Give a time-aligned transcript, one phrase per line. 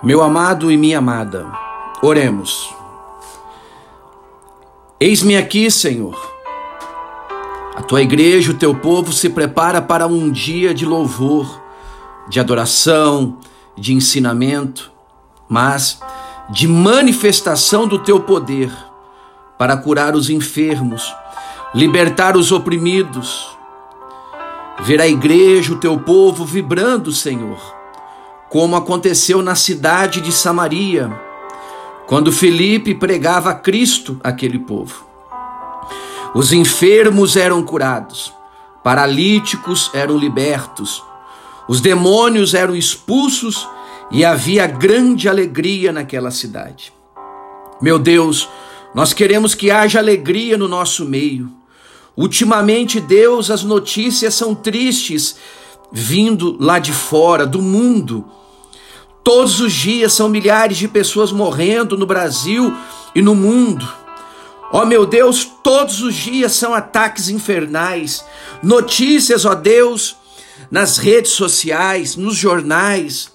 [0.00, 1.44] Meu amado e minha amada,
[2.00, 2.72] oremos.
[5.00, 6.16] Eis-me aqui, Senhor.
[7.74, 11.60] A tua igreja, o teu povo se prepara para um dia de louvor,
[12.28, 13.38] de adoração,
[13.76, 14.92] de ensinamento,
[15.48, 15.98] mas
[16.48, 18.70] de manifestação do teu poder
[19.58, 21.12] para curar os enfermos,
[21.74, 23.48] libertar os oprimidos.
[24.80, 27.77] Ver a igreja, o teu povo vibrando, Senhor
[28.50, 31.10] como aconteceu na cidade de Samaria,
[32.06, 35.06] quando Felipe pregava Cristo àquele povo.
[36.34, 38.32] Os enfermos eram curados,
[38.82, 41.02] paralíticos eram libertos,
[41.68, 43.68] os demônios eram expulsos
[44.10, 46.92] e havia grande alegria naquela cidade.
[47.80, 48.48] Meu Deus,
[48.94, 51.52] nós queremos que haja alegria no nosso meio.
[52.16, 55.36] Ultimamente, Deus, as notícias são tristes
[55.92, 58.24] vindo lá de fora, do mundo.
[59.22, 62.74] Todos os dias são milhares de pessoas morrendo no Brasil
[63.14, 63.86] e no mundo.
[64.70, 68.24] Ó oh, meu Deus, todos os dias são ataques infernais,
[68.62, 70.16] notícias, ó oh Deus,
[70.70, 73.32] nas redes sociais, nos jornais,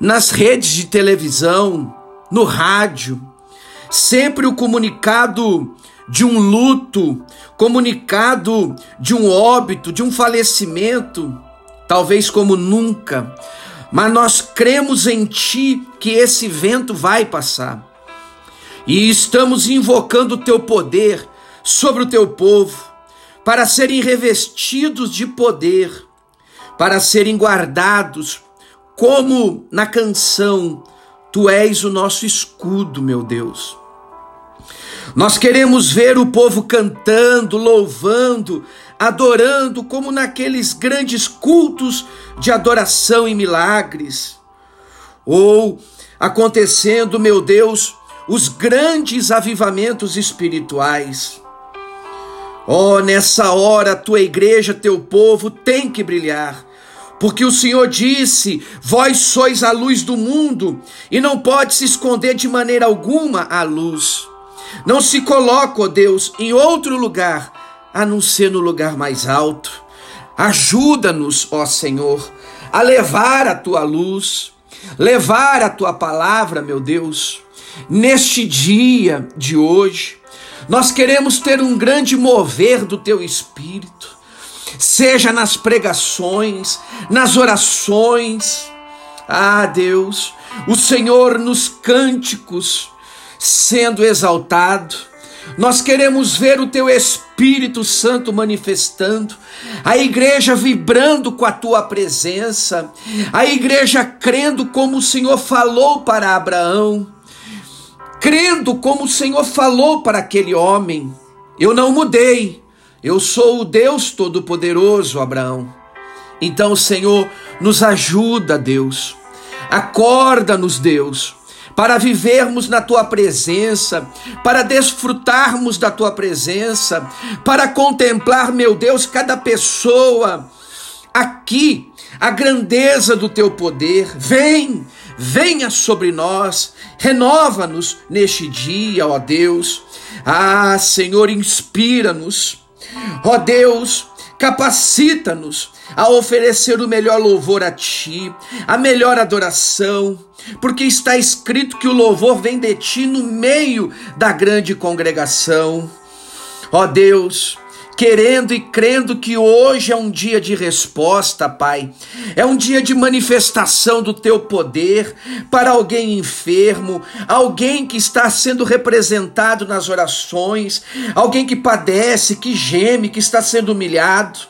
[0.00, 1.94] nas redes de televisão,
[2.30, 3.20] no rádio.
[3.88, 5.74] Sempre o comunicado
[6.08, 7.22] de um luto,
[7.56, 11.36] comunicado de um óbito, de um falecimento,
[11.88, 13.34] talvez como nunca
[13.90, 17.84] mas nós cremos em Ti que esse vento vai passar.
[18.86, 21.26] E estamos invocando o Teu poder
[21.62, 22.84] sobre o Teu povo,
[23.44, 25.90] para serem revestidos de poder,
[26.76, 28.42] para serem guardados,
[28.96, 30.82] como na canção,
[31.32, 33.76] Tu és o nosso escudo, meu Deus.
[35.14, 38.64] Nós queremos ver o povo cantando, louvando,
[38.98, 42.06] adorando, como naqueles grandes cultos
[42.38, 44.36] de adoração e milagres,
[45.24, 45.78] ou
[46.18, 47.94] acontecendo, meu Deus,
[48.28, 51.40] os grandes avivamentos espirituais.
[52.66, 56.66] Oh, nessa hora, tua igreja, teu povo tem que brilhar.
[57.20, 60.80] Porque o Senhor disse: Vós sois a luz do mundo,
[61.10, 64.28] e não pode se esconder de maneira alguma a luz.
[64.84, 67.52] Não se coloca, ó Deus, em outro lugar,
[67.92, 69.70] a não ser no lugar mais alto.
[70.36, 72.30] Ajuda-nos, ó Senhor,
[72.72, 74.52] a levar a tua luz,
[74.98, 77.40] levar a tua palavra, meu Deus,
[77.88, 80.18] neste dia de hoje.
[80.68, 84.16] Nós queremos ter um grande mover do teu espírito,
[84.78, 86.78] seja nas pregações,
[87.08, 88.70] nas orações.
[89.28, 90.34] Ah, Deus,
[90.66, 92.90] o Senhor nos cânticos
[93.38, 94.96] sendo exaltado
[95.56, 99.34] nós queremos ver o teu Espírito Santo manifestando,
[99.84, 102.90] a igreja vibrando com a tua presença,
[103.32, 107.06] a igreja crendo como o Senhor falou para Abraão,
[108.20, 111.14] crendo como o Senhor falou para aquele homem.
[111.58, 112.62] Eu não mudei,
[113.02, 115.72] eu sou o Deus Todo-Poderoso, Abraão.
[116.38, 117.26] Então, Senhor,
[117.60, 119.16] nos ajuda, Deus.
[119.70, 121.35] Acorda-nos, Deus
[121.76, 124.08] para vivermos na tua presença,
[124.42, 127.06] para desfrutarmos da tua presença,
[127.44, 130.50] para contemplar, meu Deus, cada pessoa
[131.12, 134.10] aqui, a grandeza do teu poder.
[134.16, 134.86] Vem,
[135.18, 139.82] venha sobre nós, renova-nos neste dia, ó Deus.
[140.24, 142.64] Ah, Senhor, inspira-nos.
[143.22, 144.06] Ó Deus,
[144.38, 148.32] capacita-nos a oferecer o melhor louvor a Ti,
[148.66, 150.18] a melhor adoração,
[150.60, 155.90] porque está escrito que o louvor vem de Ti no meio da grande congregação.
[156.70, 157.58] Ó Deus,
[157.96, 161.90] querendo e crendo que hoje é um dia de resposta, Pai.
[162.36, 165.14] É um dia de manifestação do teu poder
[165.50, 170.82] para alguém enfermo, alguém que está sendo representado nas orações,
[171.14, 174.40] alguém que padece, que geme, que está sendo humilhado.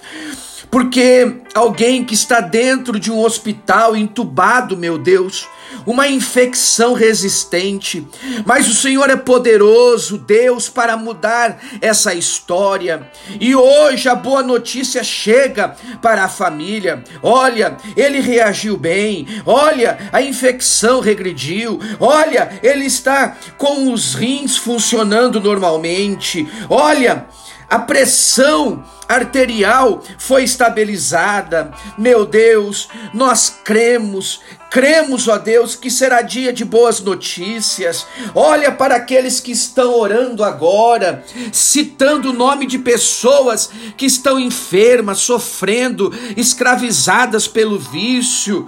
[0.71, 5.49] Porque alguém que está dentro de um hospital entubado, meu Deus,
[5.86, 8.07] uma infecção resistente,
[8.45, 13.09] mas o Senhor é poderoso, Deus, para mudar essa história.
[13.41, 17.03] E hoje a boa notícia chega para a família.
[17.22, 19.27] Olha, ele reagiu bem.
[19.45, 21.78] Olha, a infecção regrediu.
[22.01, 26.47] Olha, ele está com os rins funcionando normalmente.
[26.68, 27.27] Olha,
[27.68, 31.72] a pressão arterial foi estabilizada.
[31.97, 34.41] Meu Deus, nós cremos,
[34.77, 38.07] Cremos, ó Deus, que será dia de boas notícias.
[38.34, 45.21] Olha para aqueles que estão orando agora, citando o nome de pessoas que estão enfermas,
[45.21, 48.67] sofrendo, escravizadas pelo vício,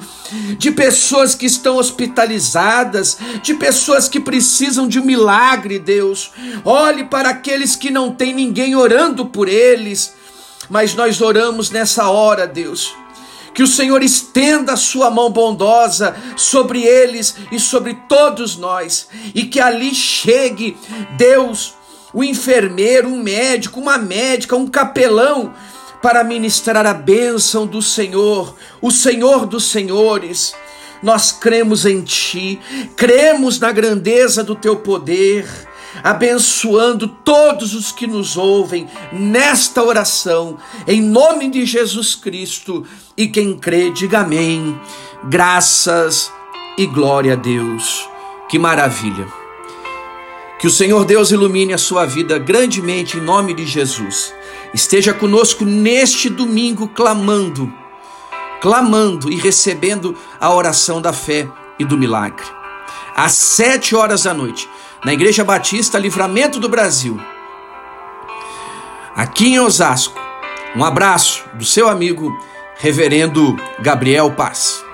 [0.56, 6.30] de pessoas que estão hospitalizadas, de pessoas que precisam de um milagre, Deus.
[6.64, 10.14] Olhe para aqueles que não têm ninguém orando por eles,
[10.70, 12.96] mas nós oramos nessa hora, Deus
[13.54, 19.44] que o Senhor estenda a sua mão bondosa sobre eles e sobre todos nós, e
[19.44, 20.76] que ali chegue
[21.16, 21.74] Deus,
[22.12, 25.52] o enfermeiro, um médico, uma médica, um capelão,
[26.02, 30.54] para ministrar a bênção do Senhor, o Senhor dos Senhores.
[31.02, 32.60] Nós cremos em Ti,
[32.96, 35.67] cremos na grandeza do Teu poder
[36.02, 42.86] abençoando todos os que nos ouvem nesta oração, em nome de Jesus Cristo.
[43.16, 44.78] E quem crê, diga amém.
[45.24, 46.32] Graças
[46.76, 48.08] e glória a Deus.
[48.48, 49.26] Que maravilha.
[50.58, 54.34] Que o Senhor Deus ilumine a sua vida grandemente em nome de Jesus.
[54.74, 57.72] Esteja conosco neste domingo clamando,
[58.60, 61.48] clamando e recebendo a oração da fé
[61.78, 62.44] e do milagre.
[63.14, 64.68] Às sete horas da noite,
[65.04, 67.20] na Igreja Batista Livramento do Brasil,
[69.14, 70.18] aqui em Osasco.
[70.76, 72.30] Um abraço do seu amigo,
[72.78, 74.87] Reverendo Gabriel Paz.